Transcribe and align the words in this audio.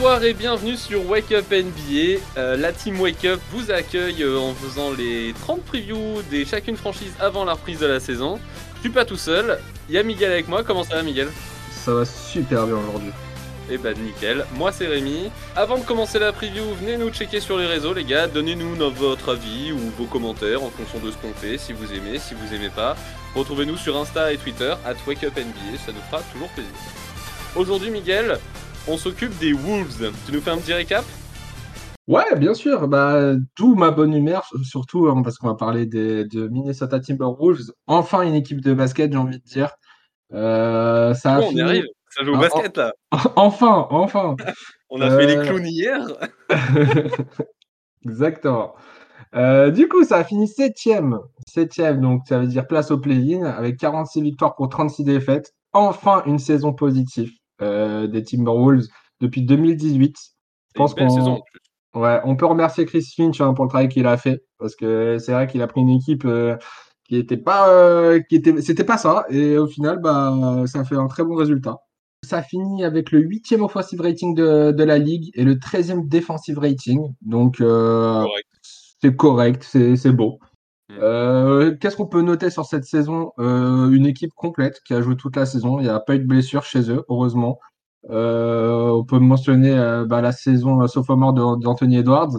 Bonsoir 0.00 0.24
et 0.24 0.32
bienvenue 0.32 0.76
sur 0.78 1.06
Wake 1.10 1.30
Up 1.30 1.52
NBA. 1.52 2.22
Euh, 2.38 2.56
la 2.56 2.72
team 2.72 2.98
Wake 3.02 3.22
Up 3.26 3.38
vous 3.52 3.70
accueille 3.70 4.22
euh, 4.22 4.38
en 4.38 4.54
faisant 4.54 4.92
les 4.92 5.34
30 5.42 5.62
previews 5.62 6.22
des 6.30 6.46
chacune 6.46 6.78
franchise 6.78 7.12
avant 7.20 7.44
la 7.44 7.52
reprise 7.52 7.80
de 7.80 7.86
la 7.86 8.00
saison. 8.00 8.40
Je 8.76 8.80
suis 8.80 8.88
pas 8.88 9.04
tout 9.04 9.18
seul, 9.18 9.58
il 9.90 9.94
y 9.94 9.98
a 9.98 10.02
Miguel 10.02 10.32
avec 10.32 10.48
moi. 10.48 10.64
Comment 10.64 10.84
ça 10.84 10.94
va 10.94 11.02
Miguel? 11.02 11.28
Ça 11.70 11.92
va 11.92 12.06
super 12.06 12.66
bien 12.66 12.76
aujourd'hui. 12.76 13.10
Eh 13.70 13.76
bah 13.76 13.92
nickel, 13.92 14.46
moi 14.54 14.72
c'est 14.72 14.86
Rémi. 14.86 15.30
Avant 15.54 15.76
de 15.76 15.84
commencer 15.84 16.18
la 16.18 16.32
preview, 16.32 16.64
venez 16.80 16.96
nous 16.96 17.10
checker 17.10 17.40
sur 17.40 17.58
les 17.58 17.66
réseaux 17.66 17.92
les 17.92 18.04
gars, 18.04 18.26
donnez-nous 18.26 18.76
votre 18.92 19.32
avis 19.32 19.70
ou 19.70 19.92
vos 19.98 20.06
commentaires 20.06 20.62
en 20.62 20.70
fonction 20.70 20.98
de 21.00 21.10
ce 21.10 21.18
qu'on 21.18 21.34
fait, 21.34 21.58
si 21.58 21.74
vous 21.74 21.92
aimez, 21.92 22.18
si 22.18 22.32
vous 22.32 22.54
aimez 22.54 22.70
pas. 22.70 22.96
Retrouvez-nous 23.34 23.76
sur 23.76 23.98
Insta 23.98 24.32
et 24.32 24.38
Twitter, 24.38 24.72
at 24.86 24.94
WakeUpNBA, 25.06 25.76
ça 25.84 25.92
nous 25.92 26.00
fera 26.10 26.22
toujours 26.32 26.48
plaisir. 26.48 26.72
Aujourd'hui 27.54 27.90
Miguel, 27.90 28.38
on 28.88 28.96
s'occupe 28.96 29.36
des 29.38 29.52
Wolves. 29.52 30.12
Tu 30.26 30.32
nous 30.32 30.40
fais 30.40 30.50
un 30.50 30.58
petit 30.58 30.72
récap? 30.72 31.04
Ouais, 32.08 32.36
bien 32.36 32.54
sûr. 32.54 32.88
Bah, 32.88 33.34
d'où 33.56 33.74
ma 33.74 33.90
bonne 33.90 34.14
humeur, 34.14 34.50
surtout 34.64 35.08
hein, 35.08 35.22
parce 35.22 35.38
qu'on 35.38 35.48
va 35.48 35.54
parler 35.54 35.86
des, 35.86 36.24
de 36.24 36.48
Minnesota 36.48 36.98
Timberwolves. 36.98 37.72
Enfin, 37.86 38.22
une 38.22 38.34
équipe 38.34 38.60
de 38.60 38.74
basket, 38.74 39.12
j'ai 39.12 39.18
envie 39.18 39.38
de 39.38 39.44
dire. 39.44 39.70
Euh, 40.32 41.14
ça 41.14 41.36
a 41.36 41.40
on 41.40 41.50
y 41.52 41.60
arrive? 41.60 41.84
Ça 42.08 42.24
joue 42.24 42.34
au 42.34 42.38
basket 42.38 42.76
là. 42.76 42.92
enfin, 43.36 43.86
enfin. 43.90 44.34
on 44.90 45.00
a 45.00 45.10
fait 45.10 45.26
les 45.26 45.36
euh, 45.36 45.44
clowns 45.44 45.66
hier. 45.66 46.00
Exactement. 48.04 48.74
Euh, 49.36 49.70
du 49.70 49.86
coup, 49.86 50.02
ça 50.02 50.16
a 50.16 50.24
fini 50.24 50.48
septième. 50.48 51.20
Septième, 51.46 52.00
donc 52.00 52.22
ça 52.28 52.38
veut 52.38 52.48
dire 52.48 52.66
place 52.66 52.90
au 52.90 52.98
play-in 52.98 53.44
avec 53.44 53.76
46 53.76 54.22
victoires 54.22 54.56
pour 54.56 54.68
36 54.68 55.04
défaites. 55.04 55.52
Enfin, 55.72 56.22
une 56.26 56.40
saison 56.40 56.72
positive. 56.72 57.30
Euh, 57.62 58.06
des 58.06 58.24
Timberwolves 58.24 58.86
depuis 59.20 59.42
2018. 59.42 60.16
Je 60.16 60.78
pense 60.78 60.94
qu'on 60.94 61.42
ouais, 61.94 62.20
on 62.24 62.36
peut 62.36 62.46
remercier 62.46 62.86
Chris 62.86 63.06
Finch 63.14 63.40
hein, 63.40 63.52
pour 63.52 63.64
le 63.64 63.68
travail 63.68 63.88
qu'il 63.88 64.06
a 64.06 64.16
fait 64.16 64.42
parce 64.58 64.74
que 64.76 65.18
c'est 65.18 65.32
vrai 65.32 65.46
qu'il 65.46 65.60
a 65.60 65.66
pris 65.66 65.80
une 65.80 65.90
équipe 65.90 66.24
euh, 66.24 66.56
qui 67.04 67.16
était 67.16 67.36
pas 67.36 67.68
euh, 67.68 68.20
qui 68.28 68.36
était 68.36 68.62
c'était 68.62 68.84
pas 68.84 68.96
ça 68.96 69.26
et 69.28 69.58
au 69.58 69.66
final 69.66 69.98
bah 70.00 70.64
ça 70.66 70.84
fait 70.84 70.96
un 70.96 71.08
très 71.08 71.24
bon 71.24 71.34
résultat. 71.34 71.78
Ça 72.24 72.42
finit 72.42 72.84
avec 72.84 73.10
le 73.12 73.20
huitième 73.20 73.62
offensive 73.62 74.00
rating 74.00 74.34
de, 74.34 74.72
de, 74.72 74.84
la 74.84 74.98
ligue 74.98 75.30
et 75.34 75.42
le 75.42 75.54
13e 75.54 76.06
defensive 76.06 76.58
rating. 76.58 77.14
Donc 77.22 77.62
c'est 79.02 79.16
correct, 79.16 79.64
c'est 79.64 80.12
beau. 80.12 80.38
Mm. 80.98 81.78
Qu'est-ce 81.78 81.96
qu'on 81.96 82.06
peut 82.06 82.22
noter 82.22 82.50
sur 82.50 82.64
cette 82.64 82.84
saison? 82.84 83.32
Une 83.38 84.06
équipe 84.06 84.32
complète 84.34 84.80
qui 84.84 84.94
a 84.94 85.00
joué 85.00 85.16
toute 85.16 85.36
la 85.36 85.46
saison. 85.46 85.78
Il 85.78 85.84
n'y 85.84 85.88
a 85.88 86.00
pas 86.00 86.14
eu 86.14 86.18
de 86.18 86.26
blessure 86.26 86.64
chez 86.64 86.90
eux, 86.90 87.04
heureusement. 87.08 87.58
on 88.08 89.04
peut 89.06 89.18
mentionner 89.18 89.74
bah, 90.08 90.20
la 90.20 90.32
saison 90.32 90.86
sophomore 90.86 91.32
d'Anthony 91.32 91.98
Edwards, 91.98 92.36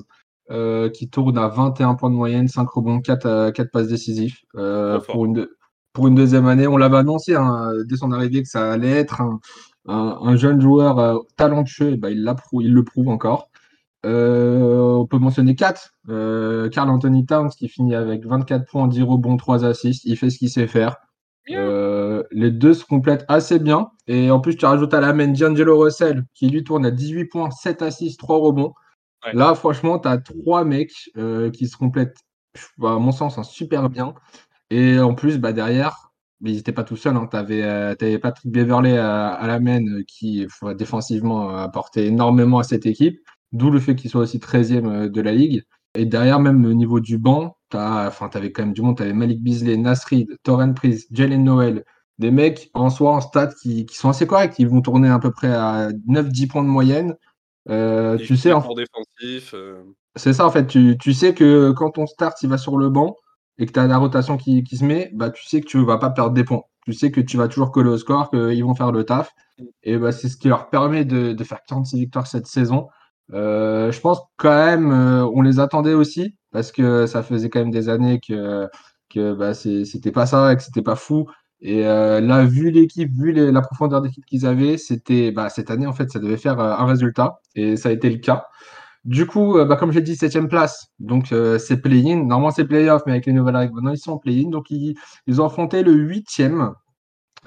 qui 0.94 1.10
tourne 1.10 1.38
à 1.38 1.48
21 1.48 1.96
points 1.96 2.10
de 2.10 2.16
moyenne, 2.16 2.48
5 2.48 2.70
rebonds, 2.70 3.00
4, 3.00 3.52
4 3.52 3.72
passes 3.72 3.88
décisifs. 3.88 4.42
pour, 4.54 5.26
une, 5.26 5.48
pour 5.94 6.08
une 6.08 6.16
deuxième 6.16 6.48
année, 6.48 6.68
on 6.68 6.78
l'avait 6.78 6.98
annoncé 6.98 7.36
hein, 7.36 7.72
dès 7.86 7.98
son 7.98 8.12
arrivée 8.12 8.42
que 8.44 8.50
ça 8.50 8.72
allait 8.72 8.92
être 8.92 9.22
un, 9.88 10.36
jeune 10.36 10.60
joueur 10.62 11.22
talentueux. 11.38 11.96
Bah, 11.96 12.10
il, 12.10 12.34
il 12.62 12.74
le 12.74 12.84
prouve 12.84 13.10
encore. 13.10 13.51
Euh, 14.06 14.80
on 14.80 15.06
peut 15.06 15.20
mentionner 15.20 15.56
4. 15.56 15.94
Euh, 16.10 16.70
Carl 16.70 16.90
Anthony 16.90 17.26
Towns 17.26 17.50
qui 17.50 17.68
finit 17.68 17.96
avec 17.96 18.26
24 18.26 18.66
points, 18.66 18.88
10 18.88 19.04
rebonds, 19.04 19.38
3 19.38 19.66
assists. 19.66 20.04
Il 20.06 20.18
fait 20.18 20.30
ce 20.30 20.40
qu'il 20.40 20.50
sait 20.50 20.68
faire. 20.68 20.98
Euh, 21.50 22.24
les 22.32 22.52
deux 22.52 22.74
se 22.74 22.86
complètent 22.86 23.26
assez 23.28 23.60
bien. 23.60 23.92
Et 24.08 24.32
en 24.32 24.40
plus, 24.40 24.56
tu 24.56 24.66
rajoutes 24.66 24.94
à 24.94 25.02
la 25.02 25.14
main 25.14 25.28
D'Angelo 25.28 25.78
Russell 25.80 26.24
qui 26.34 26.50
lui 26.50 26.64
tourne 26.64 26.86
à 26.86 26.92
18 26.92 27.26
points, 27.26 27.52
7 27.52 27.82
assists, 27.82 28.20
3 28.20 28.38
rebonds. 28.38 28.74
Là, 29.34 29.54
franchement, 29.54 30.00
tu 30.00 30.08
as 30.08 30.18
trois 30.18 30.64
mecs 30.64 31.12
qui 31.54 31.68
se 31.68 31.78
complètent, 31.78 32.18
à 32.82 32.98
mon 32.98 33.12
sens, 33.12 33.38
hein, 33.38 33.44
super 33.44 33.88
bien. 33.90 34.16
Et 34.72 35.00
en 35.00 35.14
plus, 35.14 35.38
bah, 35.38 35.54
derrière, 35.54 36.12
ils 36.44 36.56
n'étaient 36.56 36.72
pas 36.72 36.84
tout 36.84 36.96
seuls. 36.96 37.16
Hein. 37.16 37.28
Tu 37.30 37.38
avais, 37.38 38.18
Patrick 38.18 38.52
Beverley 38.52 38.98
à, 38.98 39.28
à 39.28 39.46
la 39.46 39.60
main 39.60 40.02
qui, 40.08 40.48
défensivement, 40.76 41.56
apportait 41.56 42.08
énormément 42.08 42.58
à 42.58 42.64
cette 42.64 42.88
équipe. 42.88 43.20
D'où 43.52 43.70
le 43.70 43.80
fait 43.80 43.96
qu'il 43.96 44.10
soit 44.10 44.22
aussi 44.22 44.38
13e 44.38 44.88
euh, 44.88 45.10
de 45.10 45.22
la 45.22 45.34
ligue. 45.34 45.64
Et 45.94 46.06
derrière, 46.06 46.40
même 46.40 46.66
au 46.66 46.74
niveau 46.74 47.00
du 47.00 47.18
banc, 47.18 47.58
tu 47.70 47.78
enfin, 47.78 48.30
avais 48.34 48.52
quand 48.52 48.64
même 48.64 48.74
du 48.74 48.82
monde. 48.82 48.98
Tu 48.98 49.04
avais 49.04 49.14
Malik 49.14 49.42
Beasley, 49.42 49.78
Nasrid, 49.78 50.38
Torren 50.44 50.74
Prince, 50.74 51.06
Jalen 51.12 51.44
Noel. 51.44 51.84
Des 52.18 52.32
mecs 52.32 52.70
en 52.74 52.90
soi, 52.90 53.14
en 53.14 53.22
stats, 53.22 53.54
qui, 53.62 53.86
qui, 53.86 53.96
sont 53.96 54.10
assez 54.10 54.28
corrects. 54.28 54.56
Ils 54.60 54.68
vont 54.68 54.82
tourner 54.82 55.10
à 55.10 55.20
peu 55.20 55.32
près 55.32 55.52
à 55.52 55.90
9-10 56.08 56.48
points 56.48 56.64
de 56.64 56.70
moyenne. 56.70 57.16
Euh, 57.70 58.18
tu 58.18 58.38
sais, 58.38 58.54
en... 58.54 58.62
défensif. 58.74 59.54
Euh. 59.54 59.84
C'est 60.16 60.34
ça, 60.34 60.46
en 60.46 60.52
fait. 60.52 60.68
Tu, 60.68 60.98
tu, 60.98 61.14
sais 61.14 61.34
que 61.34 61.72
quand 61.72 61.92
ton 61.92 62.06
start 62.06 62.42
il 62.44 62.50
va 62.50 62.58
sur 62.58 62.78
le 62.78 62.90
banc 62.90 63.16
et 63.58 63.66
que 63.66 63.72
tu 63.72 63.80
as 63.80 63.88
la 63.88 63.98
rotation 63.98 64.38
qui, 64.38 64.64
qui, 64.64 64.78
se 64.78 64.86
met, 64.86 65.10
bah, 65.14 65.30
tu 65.30 65.46
sais 65.46 65.62
que 65.62 65.68
tu 65.68 65.78
ne 65.78 65.84
vas 65.84 65.98
pas 65.98 66.10
perdre 66.10 66.34
des 66.34 66.44
points. 66.44 66.62
Tu 66.86 66.94
sais 66.94 67.12
que 67.12 67.22
tu 67.22 67.38
vas 67.38 67.48
toujours 67.48 67.72
coller 67.72 67.90
au 67.90 67.98
score, 67.98 68.30
qu'ils 68.30 68.64
vont 68.64 68.76
faire 68.76 68.92
le 68.92 69.04
taf. 69.04 69.32
Et 69.84 69.98
bah, 69.98 70.12
c'est 70.12 70.30
ce 70.30 70.38
qui 70.38 70.48
leur 70.48 70.70
permet 70.70 71.06
de, 71.06 71.34
de 71.34 71.44
faire 71.44 71.60
46 71.68 72.00
victoires 72.00 72.28
cette 72.28 72.48
saison. 72.48 72.88
Euh, 73.34 73.92
je 73.92 74.00
pense 74.02 74.20
quand 74.38 74.50
même, 74.54 74.92
euh, 74.92 75.26
on 75.34 75.42
les 75.42 75.60
attendait 75.60 75.94
aussi 75.94 76.36
parce 76.52 76.72
que 76.72 77.06
ça 77.08 77.24
faisait 77.24 77.50
quand 77.50 77.60
même 77.60 77.72
des 77.72 77.90
années 77.90 78.20
que 78.20 78.68
que 79.10 79.34
bah, 79.34 79.54
c'était 79.54 80.12
pas 80.12 80.26
ça, 80.26 80.56
que 80.56 80.64
c'était 80.64 80.82
pas 80.82 80.96
fou. 80.96 81.28
Et 81.62 81.86
euh, 81.86 82.22
là, 82.22 82.46
vu 82.46 82.72
l'équipe, 82.72 83.12
vu 83.14 83.34
la 83.34 83.62
profondeur 83.62 84.02
d'équipe 84.02 84.26
qu'ils 84.26 84.46
avaient, 84.46 84.78
c'était 84.78 85.32
bah, 85.32 85.50
cette 85.50 85.70
année 85.72 85.86
en 85.88 85.94
fait, 85.94 86.10
ça 86.12 86.20
devait 86.20 86.38
faire 86.38 86.60
un 86.60 86.86
résultat 86.86 87.40
et 87.56 87.78
ça 87.78 87.90
a 87.90 87.92
été 87.92 88.10
le 88.10 88.18
cas. 88.18 88.46
Du 89.06 89.26
coup, 89.28 89.58
bah, 89.66 89.76
comme 89.78 89.92
j'ai 89.92 90.02
dit, 90.02 90.16
septième 90.16 90.48
place, 90.48 90.88
donc 91.00 91.34
c'est 91.60 91.78
play-in. 91.82 92.18
Normalement, 92.18 92.52
c'est 92.52 92.66
play-off, 92.66 93.04
mais 93.06 93.14
avec 93.14 93.26
les 93.26 93.34
nouvelles 93.34 93.56
règles, 93.58 93.76
maintenant 93.76 93.92
ils 93.92 93.98
sont 93.98 94.18
play-in. 94.18 94.50
Donc 94.50 94.70
ils, 94.72 94.96
ils 95.28 95.42
ont 95.42 95.46
affronté 95.46 95.84
le 95.84 95.94
huitième 95.94 96.74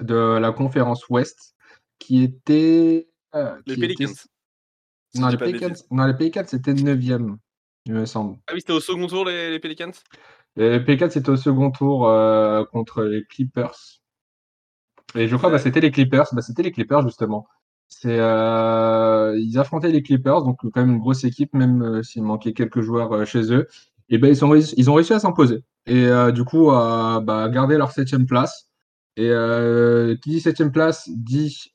de 0.01 0.37
la 0.37 0.51
conférence 0.51 1.07
Ouest, 1.09 1.55
qui 1.99 2.23
était 2.23 3.07
les 3.65 3.77
Pelicans. 3.77 4.13
Non, 5.17 5.29
les 5.29 6.13
Pelicans, 6.13 6.43
c'était 6.45 6.73
9e, 6.73 7.37
il 7.85 7.93
me 7.93 8.05
semble. 8.05 8.37
Ah 8.47 8.53
oui, 8.53 8.61
c'était 8.61 8.73
au 8.73 8.79
second 8.79 9.07
tour, 9.07 9.25
les, 9.25 9.51
les 9.51 9.59
Pelicans? 9.59 9.91
Les 10.55 10.79
Pelicans, 10.79 11.09
c'était 11.09 11.29
au 11.29 11.35
second 11.35 11.71
tour 11.71 12.07
euh, 12.07 12.63
contre 12.65 13.03
les 13.03 13.23
Clippers. 13.25 14.01
Et 15.15 15.27
je 15.27 15.35
crois 15.35 15.49
que 15.49 15.55
bah, 15.55 15.59
c'était 15.59 15.81
les 15.81 15.91
Clippers. 15.91 16.27
Bah, 16.33 16.41
c'était 16.41 16.63
les 16.63 16.71
Clippers, 16.71 17.03
justement. 17.03 17.47
C'est, 17.87 18.19
euh, 18.19 19.37
ils 19.39 19.57
affrontaient 19.59 19.91
les 19.91 20.01
Clippers, 20.01 20.43
donc 20.43 20.59
quand 20.61 20.81
même 20.81 20.91
une 20.93 20.99
grosse 20.99 21.23
équipe, 21.23 21.53
même 21.53 21.81
euh, 21.83 22.03
s'il 22.03 22.23
manquait 22.23 22.53
quelques 22.53 22.81
joueurs 22.81 23.25
chez 23.25 23.53
eux. 23.53 23.67
Et 24.09 24.17
ben 24.17 24.27
ils, 24.27 24.35
sont, 24.35 24.53
ils 24.53 24.89
ont 24.89 24.93
réussi 24.93 25.13
à 25.13 25.19
s'imposer. 25.19 25.63
Et 25.87 26.07
du 26.31 26.43
coup, 26.43 26.69
à 26.71 27.21
bah, 27.21 27.49
garder 27.49 27.77
leur 27.77 27.91
septième 27.91 28.25
place. 28.27 28.67
Et 29.17 29.31
qui 30.21 30.29
dit 30.29 30.41
septième 30.41 30.71
place 30.71 31.09
dit 31.09 31.71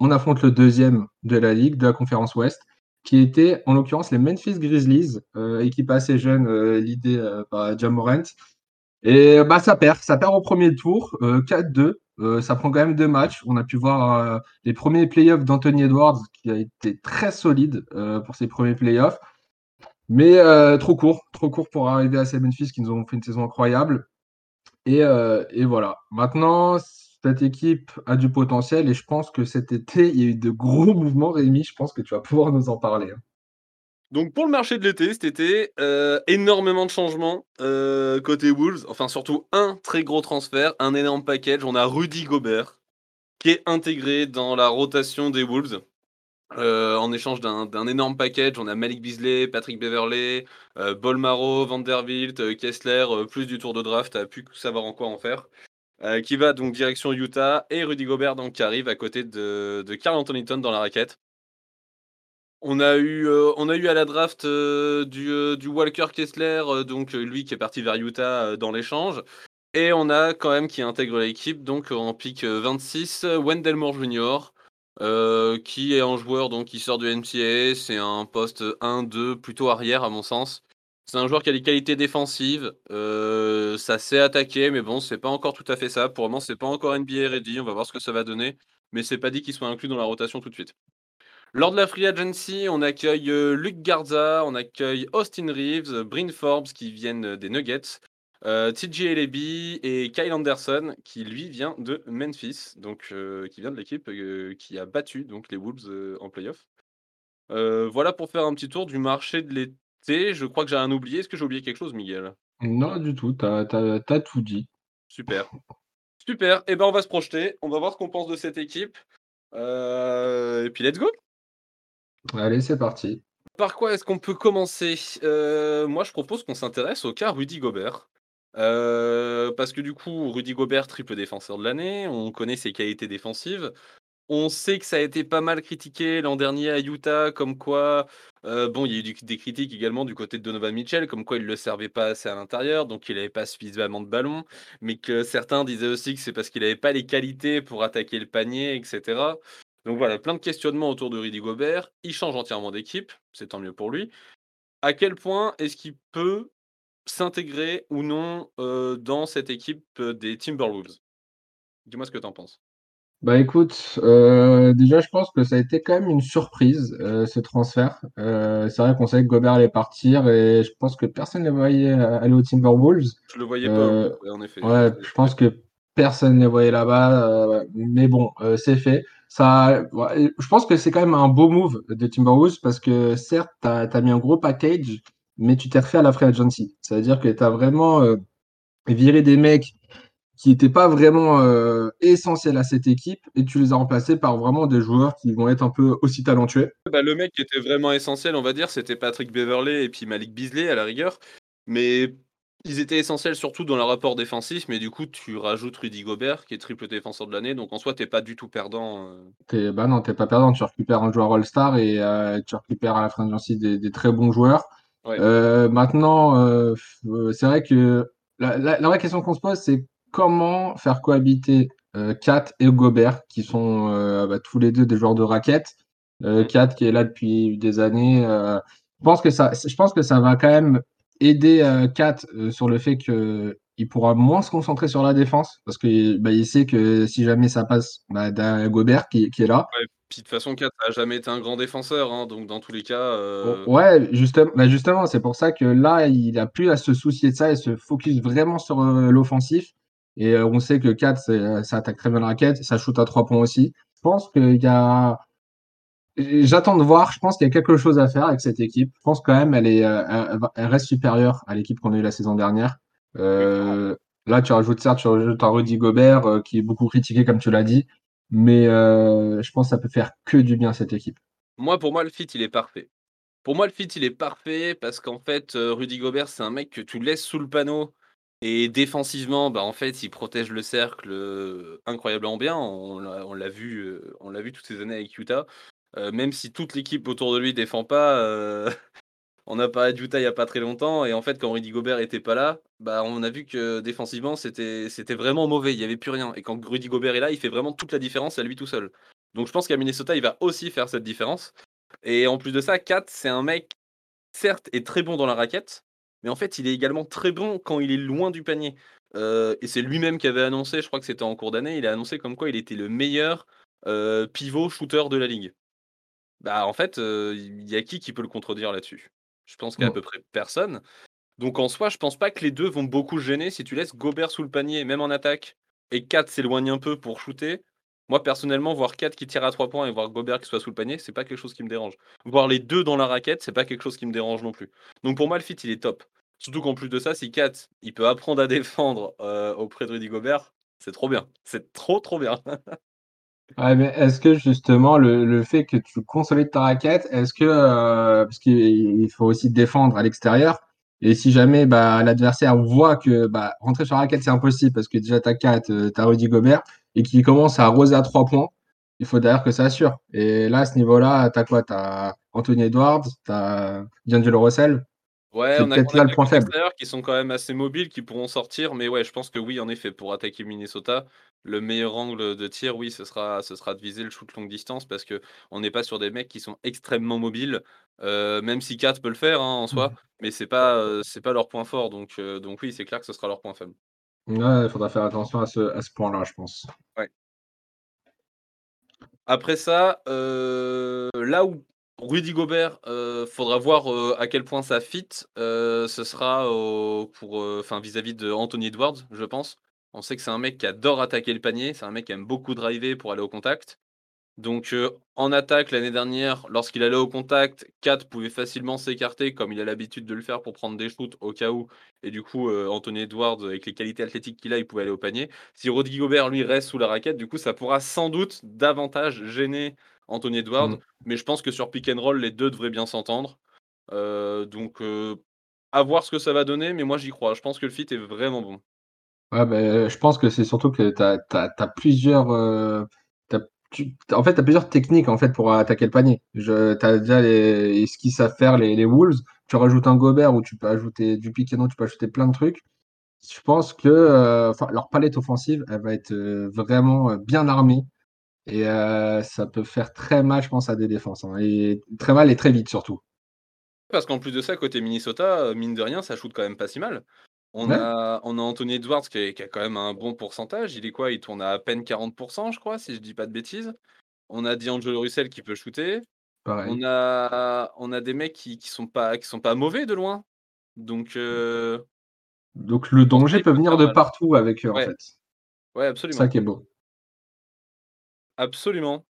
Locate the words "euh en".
46.58-47.12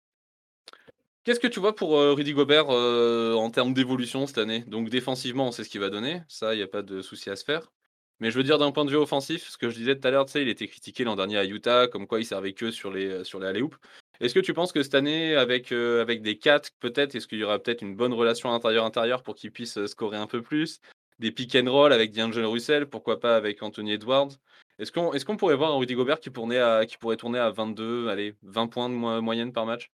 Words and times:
Qu'est-ce 1.24 1.40
que 1.40 1.48
tu 1.48 1.58
vois 1.60 1.74
pour, 1.74 1.96
heu, 1.98 2.12
Rudy 2.12 2.32
Gobert, 2.34 2.70
heu, 2.72 3.34
en 3.36 3.50
termes 3.50 3.74
d'évolution 3.74 4.26
cette 4.26 4.38
année? 4.38 4.60
Donc 4.66 4.88
défensivement, 4.90 5.48
on 5.48 5.52
sait 5.52 5.64
ce 5.64 5.68
qu'il 5.70 5.80
va 5.80 5.90
donner, 5.90 6.22
ça, 6.28 6.54
il 6.54 6.60
y 6.60 6.62
a 6.62 6.68
pas 6.68 6.82
de 6.82 7.02
souci 7.02 7.30
à 7.30 7.36
se 7.36 7.44
faire. 7.44 7.72
Mais 8.20 8.30
je 8.30 8.36
veux 8.38 8.44
dire 8.44 8.58
d'un 8.58 8.72
point 8.72 8.84
de 8.84 8.90
vue 8.90 8.96
offensif, 8.96 9.48
ce 9.48 9.58
que 9.58 9.68
je 9.68 9.76
disais 9.76 9.96
tout 9.98 10.08
à 10.08 10.10
l'heure, 10.10 10.24
tu 10.24 10.32
sais, 10.32 10.42
il 10.42 10.48
était 10.48 10.68
critiqué 10.68 11.04
l'an 11.04 11.16
dernier 11.16 11.36
à 11.36 11.44
Utah, 11.44 11.86
comme 11.86 12.06
quoi 12.06 12.18
il 12.18 12.24
servait 12.24 12.54
que 12.54 12.70
sur 12.70 12.90
les, 12.90 13.06
heu, 13.06 13.24
sur 13.24 13.38
les. 13.40 13.46
Est-ce 14.20 14.34
que 14.34 14.40
tu 14.40 14.54
penses 14.54 14.72
que 14.72 14.82
cette 14.82 14.94
année 14.94 15.36
avec, 15.36 15.70
heu, 15.72 16.00
avec 16.00 16.22
des 16.22 16.38
4 16.38 16.70
peut-être, 16.80 17.14
est-ce 17.14 17.26
qu'il 17.26 17.38
y 17.38 17.44
aura 17.44 17.58
peut-être 17.58 17.82
une 17.82 17.94
bonne 17.94 18.14
relation 18.14 18.52
intérieur-intérieur 18.52 19.22
pour 19.22 19.34
qu'il 19.34 19.52
puisse, 19.52 19.76
heu, 19.76 19.86
scorer 19.86 20.16
un 20.16 20.26
peu 20.26 20.40
plus? 20.40 20.80
Des 21.18 21.30
pick 21.30 21.54
and 21.54 21.70
roll 21.70 21.92
avec 21.92 22.14
D'Angelo 22.14 22.50
Russell, 22.50 22.86
pourquoi 22.86 23.20
pas 23.20 23.36
avec 23.36 23.62
Anthony 23.62 23.92
Edwards? 23.92 24.30
Est-ce 24.78 24.92
qu'on 24.92 25.10
qu'on 25.10 25.36
pourrait 25.36 25.56
voir 25.56 25.72
un 25.72 25.78
Rudy 25.78 25.94
Gobert 25.94 26.20
qui 26.20 26.30
à 26.58 26.86
qui 26.86 26.98
pourrait 26.98 27.16
tourner 27.16 27.38
à 27.38 27.50
22, 27.50 28.08
allez, 28.08 28.34
20 28.42 28.66
points 28.66 28.88
de 28.90 28.94
mo 28.94 29.22
moyenne 29.22 29.52
par 29.52 29.64
match? 29.64 29.90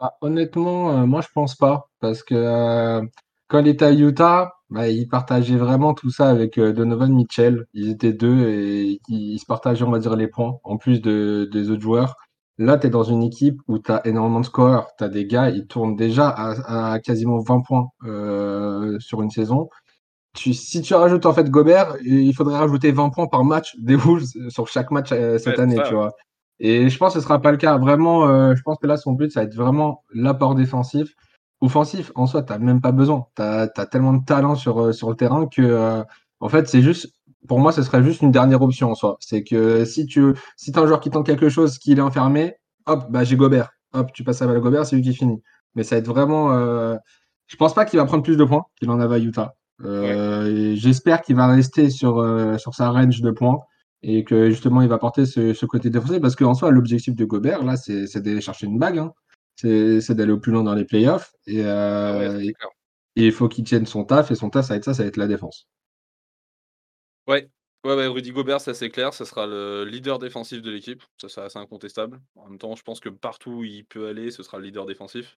Ah, 0.00 0.16
honnêtement, 0.22 1.06
moi 1.06 1.20
je 1.20 1.28
pense 1.34 1.54
pas 1.54 1.90
parce 2.00 2.22
que, 2.22 3.02
quand 3.48 3.60
il 3.60 3.68
était 3.68 3.84
à 3.86 3.92
Utah, 3.92 4.52
bah, 4.70 4.88
il 4.88 5.08
partageait 5.08 5.56
vraiment 5.56 5.94
tout 5.94 6.10
ça 6.10 6.28
avec, 6.30 6.58
heu, 6.58 6.72
Donovan 6.72 7.12
Mitchell. 7.12 7.66
Ils 7.74 7.90
étaient 7.90 8.12
2 8.12 8.48
et 8.48 9.00
ils 9.08 9.34
ils 9.34 9.38
se 9.38 9.46
partageaient, 9.46 9.84
on 9.84 9.90
va 9.90 9.98
dire, 9.98 10.16
les 10.16 10.28
points 10.28 10.58
en 10.64 10.76
plus 10.78 11.00
de 11.00 11.48
des 11.52 11.70
autres 11.70 11.82
joueurs. 11.82 12.16
Là, 12.58 12.78
tu 12.78 12.86
es 12.86 12.90
dans 12.90 13.02
une 13.04 13.22
équipe 13.22 13.60
où 13.68 13.78
tu 13.78 13.90
as 13.92 14.06
énormément 14.06 14.40
de 14.40 14.46
scoreurs. 14.46 14.88
Tu 14.98 15.04
as 15.04 15.08
des 15.08 15.26
gars, 15.26 15.50
ils 15.50 15.66
tournent 15.66 15.96
déjà 15.96 16.28
à 16.28 16.92
à 16.94 17.00
quasiment 17.00 17.38
20 17.40 17.60
points, 17.62 17.88
heu, 18.04 18.96
sur 19.00 19.22
une 19.22 19.30
saison. 19.30 19.68
Tu 20.34 20.52
si 20.54 20.82
tu 20.82 20.94
rajoutes 20.94 21.26
en 21.26 21.32
fait 21.32 21.48
Gobert, 21.50 21.96
il 22.04 22.34
faudrait 22.34 22.58
rajouter 22.58 22.90
20 22.92 23.10
points 23.10 23.28
par 23.28 23.44
match 23.44 23.76
des 23.78 23.94
Wolves 23.96 24.24
euh, 24.36 24.50
sur 24.50 24.66
chaque 24.68 24.90
match, 24.90 25.10
cette 25.38 25.58
année, 25.60 25.82
tu 25.82 25.94
vois? 25.94 26.12
Et 26.60 26.88
je 26.88 26.98
pense 26.98 27.14
que 27.14 27.20
ce 27.20 27.24
sera 27.24 27.40
pas 27.40 27.52
le 27.52 27.56
cas. 27.58 27.78
Vraiment, 27.78 28.54
je 28.54 28.62
pense 28.62 28.78
que 28.80 28.86
là, 28.86 28.96
son 28.96 29.12
but, 29.12 29.30
ça 29.32 29.40
va 29.40 29.46
être 29.46 29.54
vraiment 29.56 30.02
l'apport 30.14 30.54
défensif. 30.56 31.08
Offensif, 31.64 32.12
en 32.14 32.26
soi, 32.26 32.42
tu 32.42 32.52
as 32.52 32.58
même 32.58 32.82
pas 32.82 32.92
besoin. 32.92 33.26
Tu 33.36 33.42
as 33.42 33.86
tellement 33.90 34.12
de 34.12 34.22
talent 34.22 34.54
sur, 34.54 34.94
sur 34.94 35.08
le 35.08 35.16
terrain 35.16 35.46
que, 35.46 35.62
heu, 35.62 36.04
en 36.40 36.48
fait, 36.50 36.68
c'est 36.68 36.82
juste 36.82 37.14
pour 37.48 37.58
moi, 37.58 37.72
ce 37.72 37.82
serait 37.82 38.02
juste 38.04 38.20
une 38.20 38.30
dernière 38.30 38.60
option 38.60 38.90
en 38.90 38.94
soi. 38.94 39.16
C'est 39.20 39.44
que 39.44 39.86
si 39.86 40.04
tu 40.04 40.34
si 40.56 40.72
as 40.74 40.80
un 40.80 40.86
joueur 40.86 41.00
qui 41.00 41.08
tente 41.08 41.24
quelque 41.24 41.48
chose, 41.48 41.78
qu'il 41.78 41.98
est 41.98 42.02
enfermé, 42.02 42.54
hop, 42.84 43.06
bah, 43.10 43.24
j'ai 43.24 43.36
Gobert. 43.36 43.70
Hop, 43.94 44.12
tu 44.12 44.24
passes 44.24 44.42
à 44.42 44.46
Gobert, 44.46 44.84
c'est 44.84 44.96
lui 44.96 45.02
qui 45.02 45.14
finit. 45.14 45.42
Mais 45.74 45.84
ça 45.84 45.94
va 45.94 46.00
être 46.00 46.08
vraiment, 46.08 46.52
heu, 46.54 46.98
je 47.46 47.56
pense 47.56 47.72
pas 47.72 47.86
qu'il 47.86 47.98
va 47.98 48.04
prendre 48.04 48.22
plus 48.22 48.36
de 48.36 48.44
points 48.44 48.64
qu'il 48.78 48.90
en 48.90 49.00
avait 49.00 49.14
à 49.14 49.18
Utah. 49.18 49.54
Ouais. 49.82 50.74
J'espère 50.76 51.22
qu'il 51.22 51.36
va 51.36 51.46
rester 51.46 51.88
sur, 51.88 52.22
sa 52.72 52.90
range 52.90 53.22
de 53.22 53.30
points 53.30 53.60
et 54.02 54.22
que 54.22 54.50
justement 54.50 54.82
il 54.82 54.88
va 54.88 54.98
porter 54.98 55.24
ce 55.24 55.54
ce 55.54 55.64
côté 55.64 55.88
défensif 55.88 56.20
parce 56.20 56.36
qu'en 56.36 56.52
soi 56.52 56.70
l'objectif 56.70 57.16
de 57.16 57.24
Gobert 57.24 57.64
là 57.64 57.76
c'est 57.76 58.06
c'est 58.06 58.20
d'aller 58.20 58.42
chercher 58.42 58.66
une 58.66 58.78
bague, 58.78 58.98
hein. 58.98 59.12
C'est 59.56 60.14
d'aller 60.14 60.32
au 60.32 60.38
plus 60.38 60.52
loin 60.52 60.62
dans 60.64 60.74
les 60.74 60.84
playoffs 60.84 61.32
et 61.46 61.62
Ah 61.64 62.18
ouais, 62.18 62.54
et 63.16 63.26
il 63.26 63.32
faut 63.32 63.48
qu'il 63.48 63.64
tienne 63.64 63.86
son 63.86 64.04
taf 64.04 64.30
et 64.32 64.34
son 64.34 64.50
taf 64.50 64.66
ça 64.66 64.74
va 64.74 64.78
être 64.78 64.84
ça, 64.84 64.94
ça 64.94 65.02
va 65.04 65.08
être 65.08 65.16
la 65.16 65.28
défense. 65.28 65.64
Ouais. 67.26 67.48
Ouais, 67.84 67.94
ouais, 67.94 68.06
Rudy 68.06 68.32
Gobert, 68.32 68.60
ça 68.62 68.72
c'est 68.72 68.88
clair, 68.88 69.12
ça 69.12 69.26
sera 69.26 69.46
le 69.46 69.84
leader 69.84 70.18
défensif 70.18 70.62
de 70.62 70.70
l'équipe, 70.70 71.02
ça 71.20 71.28
c'est 71.28 71.42
assez 71.42 71.58
incontestable. 71.58 72.20
En 72.34 72.48
même 72.48 72.58
temps, 72.58 72.74
je 72.76 72.82
pense 72.82 72.98
que 73.00 73.10
partout 73.10 73.50
où 73.50 73.64
il 73.64 73.84
peut 73.84 74.08
aller, 74.08 74.30
ce 74.30 74.42
sera 74.42 74.58
le 74.58 74.64
leader 74.64 74.86
défensif. 74.86 75.36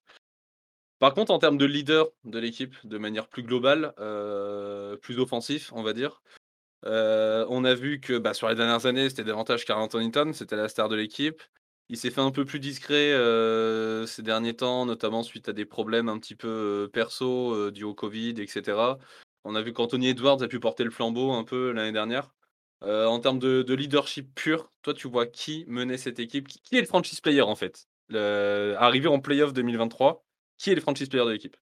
Par 0.99 1.13
contre, 1.13 1.31
en 1.31 1.37
termes 1.39 1.57
de 1.59 1.65
leader 1.65 2.07
de 2.23 2.39
l'équipe, 2.39 2.75
de 2.83 2.97
manière 2.97 3.27
plus 3.27 3.43
globale, 3.43 3.93
heu, 3.99 4.97
plus 5.01 5.19
offensif, 5.19 5.71
on 5.73 5.83
va 5.83 5.93
dire, 5.93 6.23
heu, 6.85 7.45
on 7.49 7.65
a 7.65 7.75
vu 7.75 7.99
que, 8.01 8.17
bah, 8.17 8.33
sur 8.33 8.49
les 8.49 8.55
dernières 8.55 8.85
années, 8.87 9.09
c'était 9.09 9.23
davantage 9.25 9.65
Karl 9.65 9.81
Anthony 9.81 10.11
c'était 10.33 10.55
la 10.57 10.69
star 10.69 10.89
de 10.89 10.95
l'équipe. 10.95 11.41
Il 11.89 11.97
s'est 11.97 12.11
fait 12.11 12.19
un 12.21 12.31
peu 12.31 12.43
plus 12.43 12.59
discret, 12.59 13.11
heu, 13.13 14.05
ces 14.07 14.21
derniers 14.21 14.55
temps, 14.55 14.85
notamment 14.85 15.23
suite 15.23 15.47
à 15.47 15.53
des 15.53 15.63
problèmes 15.65 16.09
un 16.09 16.19
petit 16.19 16.35
peu, 16.35 16.47
heu, 16.85 16.89
perso, 16.91 17.53
heu, 17.55 17.71
dus 17.71 17.83
au 17.85 17.93
covid 17.95 18.35
et 18.41 18.47
cetera. 18.47 18.97
On 19.45 19.55
a 19.55 19.61
vu 19.61 19.71
qu'Anthony 19.71 20.09
Edwards 20.09 20.41
a 20.43 20.47
pu 20.49 20.59
porter 20.59 20.83
le 20.83 20.89
flambeau 20.91 21.31
un 21.31 21.45
peu 21.45 21.71
l'année 21.71 21.93
dernière. 21.93 22.35
Heu, 22.83 23.07
en 23.07 23.19
termes 23.21 23.39
de 23.39 23.61
de 23.63 23.73
leadership 23.73 24.35
pur, 24.35 24.69
toi, 24.81 24.93
tu 24.93 25.07
vois 25.07 25.25
qui 25.27 25.63
menait 25.69 25.97
cette 25.97 26.19
équipe? 26.19 26.49
Qui 26.49 26.75
est 26.77 26.81
le 26.81 26.87
franchise 26.87 27.21
player, 27.21 27.41
en 27.41 27.55
fait? 27.55 27.87
Arrivé 28.13 29.07
en 29.07 29.19
playoff 29.21 29.53
2023, 29.53 30.25
qui 30.57 30.71
est 30.71 30.75
le 30.75 30.81
franchise 30.81 31.07
player 31.09 31.25
de 31.25 31.31
l'équipe? 31.31 31.57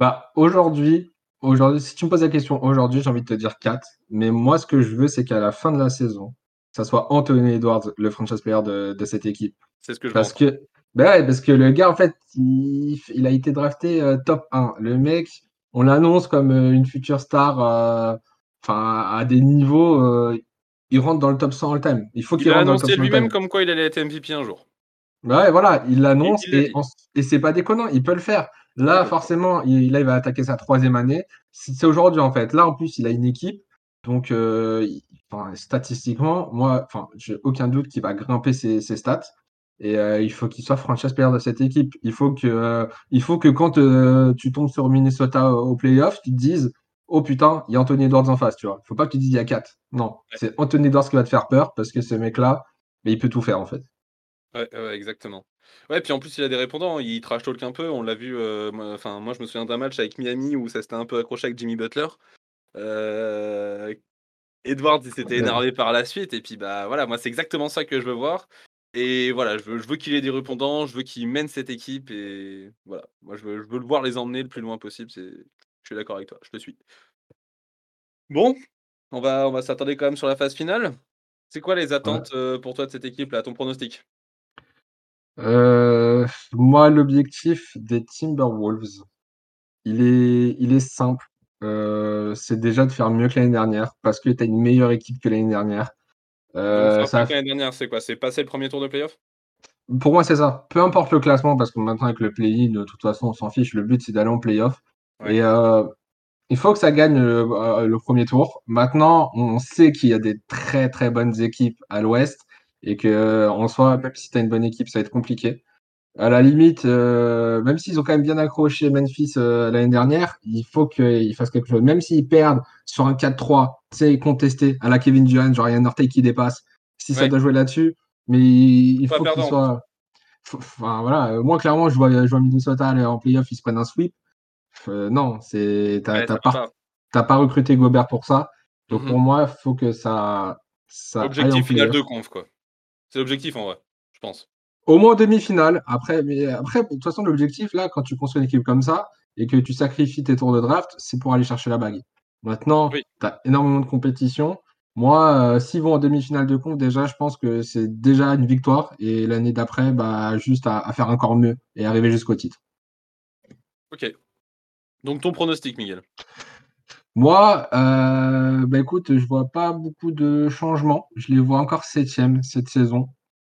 Bah, 0.00 0.30
aujourd'hui 0.36 1.14
aujourd'hui 1.40 1.80
si 1.80 1.94
tu 1.94 2.04
me 2.04 2.10
poses 2.10 2.22
la 2.22 2.28
question 2.28 2.62
aujourd'hui, 2.62 3.00
j'ai 3.00 3.08
envie 3.10 3.22
de 3.22 3.26
te 3.26 3.32
dire 3.34 3.58
4 3.58 3.88
mais 4.10 4.30
moi 4.30 4.58
ce 4.58 4.66
que 4.66 4.82
je 4.82 4.94
veux 4.94 5.08
c'est 5.08 5.24
qu'à 5.24 5.40
la 5.40 5.52
fin 5.52 5.72
de 5.72 5.78
la 5.78 5.88
saison, 5.88 6.34
ça 6.76 6.84
soit 6.84 7.12
Anthony 7.12 7.54
Edwards 7.54 7.90
le 7.96 8.10
franchise 8.10 8.40
player 8.42 8.62
de 8.62 8.92
de 8.92 9.04
cette 9.04 9.26
équipe. 9.26 9.56
C'est 9.80 9.94
ce 9.94 10.00
que 10.00 10.08
je 10.08 10.12
Parce 10.12 10.32
pense, 10.32 10.40
que 10.40 10.60
ouais, 10.96 11.24
parce 11.24 11.40
que 11.40 11.52
le 11.52 11.70
gars, 11.70 11.90
en 11.90 11.96
fait, 11.96 12.14
il 12.34 13.00
il 13.14 13.26
a 13.26 13.30
été 13.30 13.52
drafté, 13.52 14.02
heu, 14.02 14.18
top 14.24 14.44
1. 14.52 14.74
Le 14.78 14.98
mec, 14.98 15.28
on 15.72 15.82
l'annonce 15.82 16.26
comme, 16.28 16.52
heu, 16.52 16.72
une 16.72 16.86
future 16.86 17.20
star, 17.20 18.18
enfin 18.62 19.06
à 19.10 19.24
des 19.24 19.40
niveaux, 19.40 20.00
heu, 20.00 20.40
il 20.90 21.00
rentre 21.00 21.18
dans 21.20 21.30
le 21.30 21.38
top 21.38 21.52
100 21.54 21.72
all 21.72 21.80
time. 21.80 22.06
Il 22.14 22.24
faut 22.24 22.36
Il 22.36 22.42
qu'il 22.42 22.50
a 22.50 22.54
rentre 22.54 22.66
dans 22.66 22.72
le 22.74 22.78
top 22.78 22.90
annoncé 22.90 22.96
100 22.96 23.02
all 23.02 23.08
lui-même 23.08 23.28
comme 23.30 23.48
quoi 23.48 23.62
il 23.62 23.70
allait 23.70 23.86
être 23.86 23.98
MVP 23.98 24.32
un 24.34 24.44
jour. 24.44 24.66
Bah, 25.22 25.44
ouais, 25.44 25.50
voilà, 25.50 25.84
il 25.88 25.94
Il 25.94 26.02
l'annonce 26.02 26.46
il 26.46 26.52
l'a 26.52 26.62
et 26.62 26.70
en 26.74 26.82
et 27.14 27.22
c'est 27.22 27.40
pas 27.40 27.52
déconnant, 27.52 27.88
il 27.88 28.02
peut 28.02 28.14
le 28.14 28.20
faire. 28.20 28.48
Il 28.76 28.84
Là, 28.84 29.04
forcément, 29.04 29.62
il 29.62 29.90
là, 29.90 30.00
il 30.00 30.06
va 30.06 30.14
attaquer 30.14 30.44
sa 30.44 30.56
troisième 30.56 30.96
année. 30.96 31.24
C'est 31.50 31.86
aujourd'hui, 31.86 32.20
en 32.20 32.32
fait. 32.32 32.52
Là, 32.52 32.66
en 32.66 32.74
plus, 32.74 32.98
il 32.98 33.06
a 33.06 33.10
une 33.10 33.24
équipe, 33.24 33.62
donc 34.04 34.30
il 34.30 35.02
enfin, 35.30 35.54
statistiquement, 35.54 36.50
moi, 36.52 36.84
enfin, 36.86 37.08
j'ai 37.16 37.36
aucun 37.44 37.68
doute 37.68 37.88
qu'il 37.88 38.02
va 38.02 38.14
grimper 38.14 38.52
ses 38.52 38.80
ses 38.80 38.96
stats 38.96 39.22
et 39.78 39.96
heu, 39.96 40.22
il 40.22 40.32
faut 40.32 40.48
qu'il 40.48 40.64
soit 40.64 40.76
franchise 40.76 41.12
player 41.12 41.30
de 41.32 41.38
cette 41.38 41.60
équipe. 41.60 41.94
Il 42.02 42.12
faut 42.12 42.32
que, 42.32 42.88
il 43.10 43.22
faut 43.22 43.38
que 43.38 43.48
quand, 43.48 43.78
heu, 43.78 44.34
tu 44.38 44.52
tombes 44.52 44.68
sur 44.68 44.88
Minnesota 44.88 45.52
au 45.52 45.70
aux 45.72 45.76
playoffs, 45.76 46.20
tu 46.22 46.30
te 46.30 46.36
dises: 46.36 46.72
oh 47.08 47.22
putain, 47.22 47.64
il 47.68 47.74
y 47.74 47.76
a 47.76 47.80
Anthony 47.80 48.04
Edwards 48.04 48.28
en 48.28 48.36
face, 48.36 48.56
tu 48.56 48.66
vois. 48.66 48.80
Faut 48.84 48.94
pas 48.94 49.06
que 49.06 49.12
tu 49.12 49.18
dises 49.18 49.30
il 49.30 49.34
y 49.36 49.38
a 49.38 49.44
4. 49.44 49.76
Non, 49.92 50.16
c'est 50.34 50.54
Anthony 50.58 50.86
Edwards 50.88 51.08
qui 51.08 51.16
va 51.16 51.24
te 51.24 51.28
faire 51.28 51.48
peur 51.48 51.74
parce 51.74 51.92
que 51.92 52.00
ce 52.00 52.14
mec-là, 52.14 52.64
mais 53.04 53.12
il 53.12 53.18
peut 53.18 53.28
tout 53.28 53.42
faire 53.42 53.60
en 53.60 53.66
fait. 53.66 53.82
Ouais, 54.54 54.68
ouais, 54.72 54.96
exactement. 54.96 55.46
Ouais, 55.90 56.00
puis 56.00 56.12
en 56.12 56.18
plus, 56.18 56.36
il 56.38 56.44
a 56.44 56.48
des 56.48 56.56
répondants, 56.56 56.98
il 56.98 57.20
trash 57.20 57.42
talk 57.42 57.62
un 57.62 57.72
peu. 57.72 57.90
On 57.90 58.02
l'a 58.02 58.14
vu, 58.14 58.36
euh, 58.36 58.72
moi, 58.72 58.92
enfin, 58.94 59.20
moi, 59.20 59.34
je 59.34 59.40
me 59.40 59.46
souviens 59.46 59.66
d'un 59.66 59.76
match 59.76 59.98
avec 59.98 60.18
Miami 60.18 60.56
où 60.56 60.68
ça 60.68 60.80
s'était 60.82 60.94
un 60.94 61.04
peu 61.06 61.18
accroché 61.18 61.46
avec 61.48 61.58
Jimmy 61.58 61.76
Butler. 61.76 62.06
Edwards, 64.70 65.00
il 65.04 65.12
s'était 65.12 65.38
énervé 65.38 65.72
par 65.72 65.92
la 65.92 66.04
suite. 66.04 66.32
Et 66.34 66.42
puis, 66.42 66.56
bah 66.56 66.86
voilà, 66.86 67.06
moi, 67.06 67.18
c'est 67.18 67.28
exactement 67.28 67.68
ça 67.68 67.84
que 67.84 68.00
je 68.00 68.06
veux 68.06 68.12
voir. 68.12 68.48
Et 68.94 69.32
voilà, 69.32 69.58
je 69.58 69.62
veux, 69.64 69.78
je 69.78 69.86
veux 69.86 69.96
qu'il 69.96 70.14
ait 70.14 70.20
des 70.20 70.30
répondants, 70.30 70.86
je 70.86 70.94
veux 70.96 71.02
qu'il 71.02 71.28
mène 71.28 71.48
cette 71.48 71.70
équipe. 71.70 72.10
Et 72.10 72.72
voilà, 72.84 73.04
moi, 73.22 73.36
je 73.36 73.44
veux, 73.44 73.62
je 73.62 73.68
veux 73.68 73.78
le 73.78 73.86
voir 73.86 74.02
les 74.02 74.16
emmener 74.16 74.42
le 74.42 74.48
plus 74.48 74.62
loin 74.62 74.78
possible. 74.78 75.10
C'est, 75.10 75.30
je 75.30 75.86
suis 75.86 75.94
d'accord 75.94 76.16
avec 76.16 76.28
toi, 76.28 76.38
je 76.42 76.50
te 76.50 76.56
suis. 76.56 76.76
Bon, 78.30 78.56
on 79.12 79.20
va, 79.20 79.48
on 79.48 79.52
va 79.52 79.62
s'attarder 79.62 79.96
quand 79.96 80.06
même 80.06 80.16
sur 80.16 80.26
la 80.26 80.36
phase 80.36 80.54
finale. 80.54 80.94
C'est 81.50 81.60
quoi 81.60 81.74
les 81.74 81.92
attentes 81.92 82.32
euh, 82.34 82.58
pour 82.58 82.74
toi 82.74 82.86
de 82.86 82.90
cette 82.90 83.04
équipe 83.04 83.32
là, 83.32 83.42
ton 83.42 83.54
pronostic? 83.54 84.04
Euh, 85.38 86.26
moi, 86.52 86.90
l'objectif 86.90 87.76
des 87.76 88.04
Timberwolves, 88.04 89.04
il 89.84 90.00
est, 90.00 90.56
il 90.58 90.72
est 90.72 90.80
simple. 90.80 91.26
Euh, 91.64 92.34
c'est 92.34 92.60
déjà 92.60 92.84
de 92.84 92.92
faire 92.92 93.10
mieux 93.10 93.28
que 93.28 93.38
l'année 93.38 93.52
dernière 93.52 93.92
parce 94.02 94.20
que 94.20 94.28
tu 94.28 94.42
as 94.42 94.46
une 94.46 94.60
meilleure 94.60 94.90
équipe 94.90 95.20
que 95.22 95.28
l'année 95.28 95.48
dernière. 95.48 95.90
Euh, 96.54 97.04
ça 97.06 97.24
que 97.24 97.32
l'année 97.32 97.48
dernière, 97.48 97.72
c'est 97.72 97.88
quoi? 97.88 98.00
C'est 98.00 98.16
passer 98.16 98.42
le 98.42 98.46
premier 98.46 98.68
tour 98.68 98.80
de 98.80 98.88
playoff? 98.88 99.18
Pour 100.00 100.12
moi, 100.12 100.24
c'est 100.24 100.36
ça. 100.36 100.66
Peu 100.70 100.80
importe 100.80 101.12
le 101.12 101.20
classement, 101.20 101.56
parce 101.56 101.70
que 101.70 101.78
maintenant, 101.78 102.06
avec 102.06 102.20
le 102.20 102.32
play-in, 102.32 102.72
de 102.72 102.84
toute 102.84 103.00
façon, 103.00 103.28
on 103.28 103.32
s'en 103.32 103.50
fiche. 103.50 103.72
Le 103.72 103.82
but, 103.82 104.02
c'est 104.02 104.12
d'aller 104.12 104.30
en 104.30 104.38
play-off. 104.38 104.82
Ouais. 105.20 105.36
Et 105.36 105.42
euh, 105.42 105.84
il 106.50 106.56
faut 106.56 106.72
que 106.72 106.78
ça 106.78 106.92
gagne 106.92 107.18
le 107.18 107.96
premier 107.98 108.24
tour. 108.24 108.62
Maintenant, 108.66 109.30
on 109.34 109.58
sait 109.58 109.92
qu'il 109.92 110.10
y 110.10 110.14
a 110.14 110.18
des 110.18 110.40
très, 110.48 110.90
très 110.90 111.10
bonnes 111.10 111.40
équipes 111.40 111.78
à 111.88 112.00
l'ouest 112.02 112.40
et 112.82 112.96
que, 112.96 113.48
en 113.48 113.68
soi, 113.68 113.96
même 113.96 114.14
si 114.14 114.30
tu 114.30 114.38
as 114.38 114.40
une 114.40 114.48
bonne 114.48 114.64
équipe, 114.64 114.88
ça 114.88 114.98
va 114.98 115.04
être 115.04 115.10
compliqué. 115.10 115.64
À 116.18 116.30
la 116.30 116.40
limite, 116.40 116.86
euh, 116.86 117.62
même 117.62 117.76
s'ils 117.78 118.00
ont 118.00 118.02
quand 118.02 118.12
même 118.12 118.22
bien 118.22 118.38
accroché 118.38 118.88
Memphis 118.88 119.34
euh, 119.36 119.70
l'année 119.70 119.88
dernière, 119.88 120.38
il 120.44 120.62
faut 120.64 120.86
qu'ils 120.86 121.34
fassent 121.34 121.50
quelque 121.50 121.68
chose. 121.68 121.82
Même 121.82 122.00
s'ils 122.00 122.26
perdent 122.26 122.62
sur 122.86 123.06
un 123.06 123.14
4-3, 123.14 123.82
tu 123.90 123.98
sais, 123.98 124.18
contesté 124.18 124.78
à 124.80 124.88
la 124.88 124.98
Kevin 124.98 125.24
Durant, 125.24 125.52
genre 125.52 125.68
il 125.68 125.72
y 125.72 125.74
a 125.74 125.78
un 125.78 125.84
orteil 125.84 126.08
qui 126.08 126.22
dépasse, 126.22 126.64
si 126.96 127.14
ça 127.14 127.28
doit 127.28 127.38
jouer 127.38 127.52
là-dessus, 127.52 127.96
mais 128.28 128.38
il 128.40 129.06
faut 129.08 129.14
qu'il 129.16 129.24
perdant. 129.24 129.48
soit. 129.48 129.80
faut- 130.44 130.58
Enfin 130.58 131.02
voilà, 131.02 131.32
euh, 131.32 131.42
moi 131.42 131.58
clairement, 131.58 131.88
je 131.90 131.96
vois, 131.96 132.10
je 132.10 132.30
vois 132.30 132.40
Minnesota 132.40 132.88
aller 132.88 133.04
en 133.04 133.18
playoff, 133.18 133.50
ils 133.52 133.56
se 133.56 133.62
prennent 133.62 133.78
un 133.78 133.84
sweep. 133.84 134.14
Euh, 134.88 135.10
non, 135.10 135.40
c'est 135.40 136.02
t'as 136.04 136.20
Ouais, 136.20 136.26
pas, 136.26 136.38
pas. 136.38 136.72
t'as 137.12 137.22
pas 137.24 137.36
recruté 137.36 137.76
Gobert 137.76 138.06
pour 138.06 138.24
ça. 138.24 138.50
Donc 138.88 139.02
Mhm. 139.02 139.08
pour 139.08 139.18
moi, 139.18 139.48
il 139.50 139.56
faut 139.62 139.74
que 139.74 139.92
ça, 139.92 140.58
ça 140.86 141.24
Objectif 141.24 141.66
final 141.66 141.90
de 141.90 142.00
conf, 142.00 142.28
quoi. 142.28 142.44
C'est 143.10 143.18
l'objectif 143.18 143.56
en 143.56 143.64
vrai, 143.66 143.78
je 144.12 144.20
pense. 144.20 144.48
Au 144.86 144.98
moins 144.98 145.12
en 145.12 145.16
demi-finale. 145.16 145.82
Après, 145.86 146.22
mais 146.22 146.46
après, 146.46 146.82
de 146.84 146.88
toute 146.88 147.04
façon, 147.04 147.22
l'objectif, 147.24 147.72
là, 147.74 147.88
quand 147.88 148.02
tu 148.02 148.16
construis 148.16 148.40
une 148.40 148.46
équipe 148.46 148.62
comme 148.62 148.82
ça 148.82 149.08
et 149.36 149.46
que 149.46 149.56
tu 149.56 149.72
sacrifies 149.72 150.22
tes 150.24 150.36
tours 150.36 150.52
de 150.52 150.60
draft, 150.60 150.94
c'est 150.98 151.18
pour 151.20 151.34
aller 151.34 151.44
chercher 151.44 151.70
la 151.70 151.78
bague. 151.78 152.00
Maintenant, 152.42 152.90
Oui. 152.92 153.02
tu 153.20 153.26
as 153.26 153.40
énormément 153.44 153.80
de 153.80 153.86
compétition. 153.86 154.58
Moi, 154.94 155.56
euh, 155.56 155.60
s'ils 155.60 155.82
vont 155.82 155.94
en 155.94 155.98
demi-finale 155.98 156.46
de 156.46 156.56
conf, 156.56 156.78
déjà, 156.78 157.06
je 157.06 157.14
pense 157.18 157.36
que 157.36 157.62
c'est 157.62 158.00
déjà 158.00 158.28
une 158.34 158.46
victoire. 158.46 158.94
Et 158.98 159.26
l'année 159.26 159.52
d'après, 159.52 159.92
bah, 159.92 160.38
juste 160.38 160.66
à, 160.66 160.78
à 160.78 160.92
faire 160.92 161.08
encore 161.10 161.36
mieux 161.36 161.56
et 161.74 161.84
arriver 161.84 162.10
jusqu'au 162.10 162.34
titre. 162.34 162.58
Ok. 163.92 164.10
Donc 165.04 165.20
ton 165.20 165.32
pronostic, 165.32 165.76
Miguel? 165.78 166.02
Moi, 167.14 167.68
euh, 167.72 168.66
bah, 168.66 168.78
écoute, 168.78 169.16
je 169.16 169.26
vois 169.26 169.46
pas 169.48 169.72
beaucoup 169.72 170.12
de 170.12 170.48
changements. 170.48 171.08
Je 171.16 171.32
les 171.32 171.40
vois 171.40 171.58
encore 171.58 171.84
septième 171.84 172.42
cette 172.42 172.68
saison. 172.68 173.08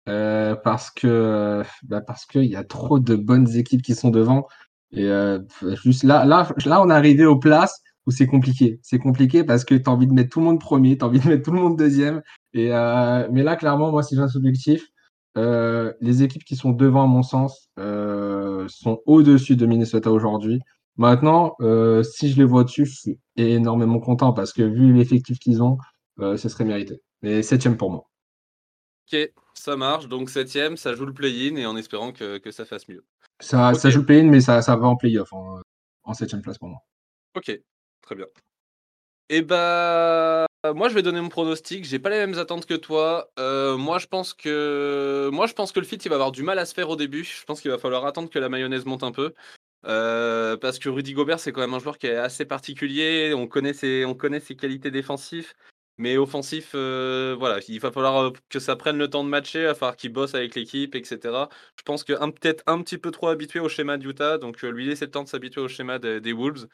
Euh, 0.08 0.56
parce 0.56 0.90
que 0.90 1.62
bah 1.84 2.00
parce 2.00 2.26
qu'il 2.26 2.46
y 2.46 2.56
a 2.56 2.64
trop 2.64 2.98
de 2.98 3.14
bonnes 3.14 3.48
équipes 3.56 3.82
qui 3.82 3.94
sont 3.94 4.10
devant. 4.10 4.48
Et 4.92 5.04
euh, 5.04 5.38
juste 5.84 6.02
là, 6.02 6.24
là, 6.24 6.52
là, 6.66 6.82
on 6.82 6.90
est 6.90 6.92
arrivé 6.92 7.24
aux 7.24 7.38
places 7.38 7.80
où 8.06 8.10
c'est 8.10 8.26
compliqué. 8.26 8.80
C'est 8.82 8.98
compliqué 8.98 9.44
parce 9.44 9.64
que 9.64 9.74
tu 9.74 9.88
as 9.88 9.92
envie 9.92 10.06
de 10.06 10.12
mettre 10.12 10.30
tout 10.30 10.40
le 10.40 10.46
monde 10.46 10.60
premier, 10.60 10.98
tu 10.98 11.04
as 11.04 11.08
envie 11.08 11.20
de 11.20 11.28
mettre 11.28 11.44
tout 11.44 11.52
le 11.52 11.60
monde 11.60 11.78
deuxième. 11.78 12.22
Et, 12.52 12.72
euh, 12.72 13.28
mais 13.30 13.42
là, 13.42 13.56
clairement, 13.56 13.90
moi, 13.90 14.02
si 14.02 14.16
j'ai 14.16 14.22
un 14.22 14.28
objectif, 14.34 14.88
euh, 15.38 15.92
les 16.00 16.22
équipes 16.22 16.44
qui 16.44 16.56
sont 16.56 16.72
devant, 16.72 17.04
à 17.04 17.06
mon 17.06 17.22
sens, 17.22 17.70
sont 18.68 19.00
au-dessus 19.06 19.56
de 19.56 19.66
Minnesota 19.66 20.10
aujourd'hui. 20.10 20.60
Maintenant, 20.96 21.56
si 22.02 22.30
je 22.30 22.36
les 22.36 22.44
vois 22.44 22.64
dessus, 22.64 22.84
je 22.86 22.94
suis 22.94 23.18
énormément 23.36 24.00
content 24.00 24.32
parce 24.32 24.52
que 24.52 24.62
vu 24.62 24.92
l'effectif 24.92 25.38
qu'ils 25.38 25.62
ont, 25.62 25.78
ce 26.18 26.48
serait 26.48 26.64
mérité. 26.64 27.00
Mais 27.22 27.42
septième 27.42 27.76
pour 27.76 27.90
moi. 27.90 28.10
Ok, 29.12 29.32
ça 29.62 29.76
marche. 29.76 30.08
Donc 30.08 30.28
septième, 30.28 30.76
ça 30.76 30.94
joue 30.94 31.06
le 31.06 31.14
play-in 31.14 31.56
et 31.56 31.66
en 31.66 31.76
espérant 31.76 32.12
que, 32.12 32.38
que 32.38 32.50
ça 32.50 32.64
fasse 32.64 32.88
mieux. 32.88 33.04
Ça, 33.40 33.72
joue 33.72 34.00
le 34.00 34.06
play-in, 34.06 34.24
mais 34.24 34.40
ça, 34.40 34.62
ça 34.62 34.76
va 34.76 34.86
en 34.86 34.96
play-off 34.96 35.32
en, 35.32 35.60
en 36.04 36.14
septième 36.14 36.42
place 36.42 36.58
pour 36.58 36.68
moi. 36.68 36.80
Ok, 37.34 37.50
très 38.02 38.14
bien. 38.14 38.26
Et 39.28 39.40
bah, 39.40 40.46
moi 40.74 40.88
je 40.88 40.94
vais 40.94 41.02
donner 41.02 41.20
mon 41.20 41.28
pronostic. 41.28 41.84
J'ai 41.84 41.98
pas 41.98 42.10
les 42.10 42.18
mêmes 42.18 42.38
attentes 42.38 42.66
que 42.66 42.74
toi. 42.74 43.30
Euh, 43.38 43.76
moi 43.76 43.98
je 43.98 44.06
pense 44.06 44.34
que, 44.34 45.30
moi 45.32 45.46
je 45.46 45.54
pense 45.54 45.72
que 45.72 45.80
le 45.80 45.86
fit 45.86 45.96
il 45.96 46.08
va 46.08 46.16
avoir 46.16 46.32
du 46.32 46.42
mal 46.42 46.58
à 46.58 46.66
se 46.66 46.74
faire 46.74 46.90
au 46.90 46.96
début. 46.96 47.24
Je 47.24 47.44
pense 47.44 47.60
qu'il 47.60 47.70
va 47.70 47.78
falloir 47.78 48.04
attendre 48.04 48.28
que 48.28 48.38
la 48.38 48.48
mayonnaise 48.48 48.84
monte 48.84 49.04
un 49.04 49.12
peu. 49.12 49.32
Euh, 49.86 50.56
parce 50.58 50.78
que 50.78 50.88
Rudy 50.88 51.14
Gobert 51.14 51.40
c'est 51.40 51.50
quand 51.50 51.62
même 51.62 51.74
un 51.74 51.78
joueur 51.78 51.98
qui 51.98 52.08
est 52.08 52.16
assez 52.16 52.44
particulier. 52.44 53.32
On 53.34 53.46
connaît 53.46 53.72
ses, 53.72 54.04
on 54.04 54.14
connaît 54.14 54.40
ses 54.40 54.54
qualités 54.54 54.90
défensives. 54.90 55.54
Mais 56.02 56.16
offensif, 56.16 56.72
euh, 56.74 57.36
voilà, 57.38 57.60
il 57.68 57.78
va 57.78 57.92
falloir 57.92 58.24
euh, 58.24 58.32
que 58.48 58.58
ça 58.58 58.74
prenne 58.74 58.98
le 58.98 59.08
temps 59.08 59.22
de 59.22 59.28
matcher, 59.28 59.60
il 59.60 59.66
va 59.66 59.74
falloir 59.76 59.96
qu'il 59.96 60.12
bosse 60.12 60.34
avec 60.34 60.56
l'équipe, 60.56 60.96
etc. 60.96 61.46
Je 61.76 61.82
pense 61.84 62.02
que 62.02 62.12
peut-être 62.32 62.64
un 62.66 62.82
petit 62.82 62.98
peu 62.98 63.12
trop 63.12 63.28
habitué 63.28 63.60
au 63.60 63.68
schéma 63.68 63.98
d'Utah, 63.98 64.36
donc 64.38 64.64
euh, 64.64 64.70
lui 64.70 64.84
laisser 64.84 65.04
le 65.04 65.12
temps 65.12 65.22
de 65.22 65.28
s'habituer 65.28 65.60
au 65.60 65.68
schéma 65.68 66.00
des, 66.00 66.32
Wolves. 66.32 66.66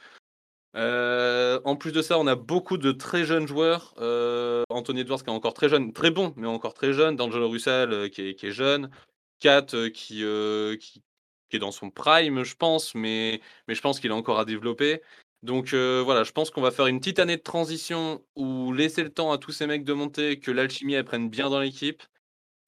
En 0.74 1.76
plus 1.76 1.92
de 1.92 2.00
ça, 2.00 2.18
on 2.18 2.26
a 2.26 2.36
beaucoup 2.36 2.78
de 2.78 2.90
très 2.90 3.24
jeunes 3.26 3.46
joueurs. 3.46 3.92
Anthony 4.70 5.00
Edwards 5.00 5.22
qui 5.22 5.28
est 5.28 5.34
encore 5.34 5.52
très 5.52 5.68
jeune, 5.68 5.92
très 5.92 6.10
bon, 6.10 6.32
mais 6.36 6.46
encore 6.46 6.72
très 6.72 6.94
jeune. 6.94 7.14
D'Angelo 7.14 7.50
Russell 7.50 8.08
qui, 8.10 8.22
est, 8.30 8.50
jeune. 8.50 8.88
Kat 9.40 9.66
qui, 9.92 10.22
est 10.22 11.58
dans 11.58 11.70
son 11.70 11.90
prime, 11.90 12.44
je 12.44 12.56
pense, 12.56 12.94
mais 12.94 13.42
je 13.68 13.80
pense 13.82 14.00
qu'il 14.00 14.10
a 14.10 14.14
encore 14.14 14.38
à 14.38 14.46
développer. 14.46 15.02
Donc 15.42 15.72
euh, 15.72 16.02
voilà, 16.04 16.24
je 16.24 16.32
pense 16.32 16.50
qu'on 16.50 16.60
va 16.60 16.70
faire 16.70 16.86
une 16.86 16.98
petite 16.98 17.18
année 17.20 17.36
de 17.36 17.42
transition 17.42 18.24
où 18.36 18.72
laisser 18.72 19.02
le 19.02 19.10
temps 19.10 19.30
à 19.32 19.38
tous 19.38 19.52
ces 19.52 19.66
mecs 19.66 19.84
de 19.84 19.92
monter, 19.92 20.40
que 20.40 20.50
l'alchimie 20.50 20.94
elle 20.94 21.04
prenne 21.04 21.30
bien 21.30 21.48
dans 21.50 21.60
l'équipe. 21.60 22.02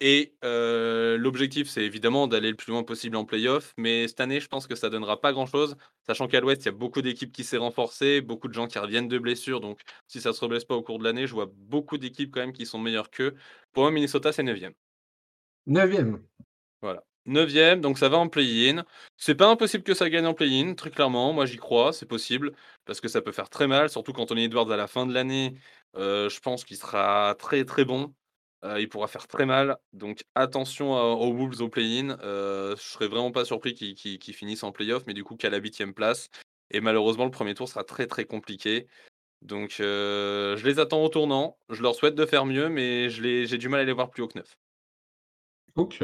Et 0.03 0.35
euh, 0.45 1.19
l'objectif, 1.19 1.69
c'est 1.69 1.85
évidemment 1.85 2.27
d'aller 2.27 2.49
le 2.51 2.57
plus 2.57 2.73
loin 2.73 2.83
possible 2.83 3.17
en 3.17 3.27
playoff. 3.27 3.75
Mais 3.77 4.09
cette 4.09 4.21
année, 4.21 4.41
je 4.41 4.49
pense 4.49 4.67
que 4.67 4.75
ça 4.75 4.89
donnera 4.89 5.21
pas 5.21 5.33
grand-chose. 5.33 5.77
Sachant 6.07 6.27
qu'à 6.27 6.41
l'Ouest, 6.41 6.63
il 6.63 6.67
y 6.67 6.69
a 6.71 6.73
beaucoup 6.73 7.03
d'équipes 7.03 7.33
qui 7.33 7.45
s'est 7.45 7.59
renforcées, 7.59 8.23
beaucoup 8.23 8.49
de 8.49 8.55
gens 8.55 8.67
qui 8.67 8.79
reviennent 8.79 9.09
de 9.09 9.19
blessures. 9.19 9.61
Donc, 9.61 9.81
si 10.09 10.21
ça 10.23 10.33
se 10.33 10.41
reblesse 10.41 10.65
pas 10.65 10.75
au 10.75 10.83
cours 10.83 10.99
de 10.99 11.05
l'année, 11.05 11.27
je 11.27 11.35
vois 11.35 11.51
beaucoup 11.55 11.99
d'équipes 11.99 12.31
quand 12.33 12.41
même 12.41 12.55
qui 12.55 12.65
sont 12.65 12.79
meilleures 12.79 13.11
qu'eux. 13.11 13.35
Pour 13.73 13.83
moi, 13.83 13.93
Minnesota, 13.93 14.33
c'est 14.33 14.43
9 14.43 14.59
Neuvième. 15.67 16.23
Voilà. 16.81 17.05
9 17.27 17.81
donc 17.81 17.99
ça 17.99 18.09
va 18.09 18.19
en 18.19 18.29
play-in. 18.29 18.85
C'est 19.17 19.35
pas 19.35 19.49
impossible 19.49 19.85
que 19.85 19.95
ça 19.95 20.09
gagne 20.09 20.27
en 20.27 20.35
play-in, 20.35 20.75
très 20.75 20.91
clairement. 20.91 21.33
Moi, 21.33 21.47
j'y 21.47 21.57
crois, 21.59 21.93
c'est 21.93 22.07
possible. 22.07 22.53
Parce 22.85 23.01
que 23.01 23.09
ça 23.09 23.21
peut 23.23 23.33
faire 23.33 23.51
très 23.51 23.67
mal, 23.67 23.91
surtout 23.91 24.13
quand 24.13 24.27
Tony 24.27 24.45
Edwards 24.45 24.71
à 24.71 24.77
la 24.77 24.87
fin 24.87 25.07
de 25.07 25.13
l'année. 25.15 25.55
euh, 25.97 26.29
je 26.29 26.41
pense 26.41 26.65
qu'il 26.65 26.77
sera 26.77 27.35
très 27.39 27.65
très 27.65 27.85
bon. 27.85 28.15
Euh, 28.65 28.81
il 28.81 28.89
pourra 28.89 29.09
faire 29.09 29.27
très 29.27 29.47
mal. 29.47 29.79
Donc 29.93 30.23
attention 30.35 30.93
aux 30.93 31.33
Wolves 31.35 31.61
au 31.63 31.69
play-in. 31.69 32.19
Euh, 32.23 32.77
je 32.77 32.83
serais 32.83 33.09
vraiment 33.09 33.33
pas 33.33 33.45
surpris 33.45 33.75
qu'ils 33.75 34.35
finissent 34.35 34.63
en 34.63 34.73
play-off, 34.73 35.05
mais 35.07 35.15
du 35.15 35.25
coup 35.25 35.37
qu'à 35.37 35.51
la 35.51 35.59
huitième 35.59 35.95
place. 35.95 36.29
Et 36.71 36.81
malheureusement, 36.81 37.25
le 37.25 37.31
premier 37.31 37.55
tour 37.55 37.69
sera 37.69 37.85
très 37.85 38.07
très 38.07 38.25
compliqué. 38.25 38.87
Donc 39.43 39.77
je 39.79 40.65
les 40.65 40.79
attends 40.79 41.03
au 41.03 41.09
tournant. 41.09 41.59
Je 41.71 41.83
leur 41.83 41.95
souhaite 41.95 42.15
de 42.15 42.27
faire 42.27 42.47
mieux, 42.47 42.69
mais 42.69 43.09
j'ai 43.11 43.59
du 43.59 43.69
mal 43.69 43.81
à 43.81 43.85
les 43.85 43.93
voir 43.93 44.11
plus 44.11 44.23
haut 44.23 44.29
que 44.29 44.39
9. 44.39 44.57
Ok. 45.77 46.03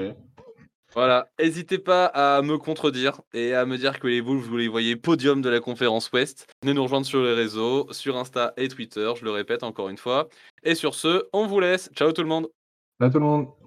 Voilà, 0.95 1.29
n'hésitez 1.39 1.79
pas 1.79 2.07
à 2.07 2.41
me 2.43 2.57
contredire 2.59 3.21
et 3.35 3.55
à 3.55 3.67
me 3.67 3.77
dire 3.77 3.99
que 4.01 4.07
les 4.07 4.21
Wolves, 4.21 4.47
vous 4.47 4.57
les 4.57 4.69
voyez 4.69 4.97
podium 4.97 5.43
de 5.43 5.51
la 5.51 5.61
conférence 5.61 6.11
Ouest. 6.13 6.47
Venez 6.63 6.75
nous 6.75 6.83
rejoindre 6.85 7.07
sur 7.07 7.23
les 7.23 7.35
réseaux, 7.35 7.87
sur 7.93 8.17
Insta 8.17 8.55
et 8.57 8.69
Twitter, 8.69 9.13
je 9.19 9.25
le 9.25 9.31
répète 9.31 9.63
encore 9.63 9.89
une 9.89 9.99
fois. 9.99 10.29
Et 10.63 10.75
sur 10.75 10.95
ce, 10.95 11.29
on 11.33 11.47
vous 11.47 11.61
laisse. 11.61 11.91
Ciao 11.95 12.13
tout 12.13 12.23
le 12.23 12.29
monde 12.29 12.49
Là, 12.99 13.11
tout 13.11 13.19
le 13.19 13.27
monde. 13.27 13.49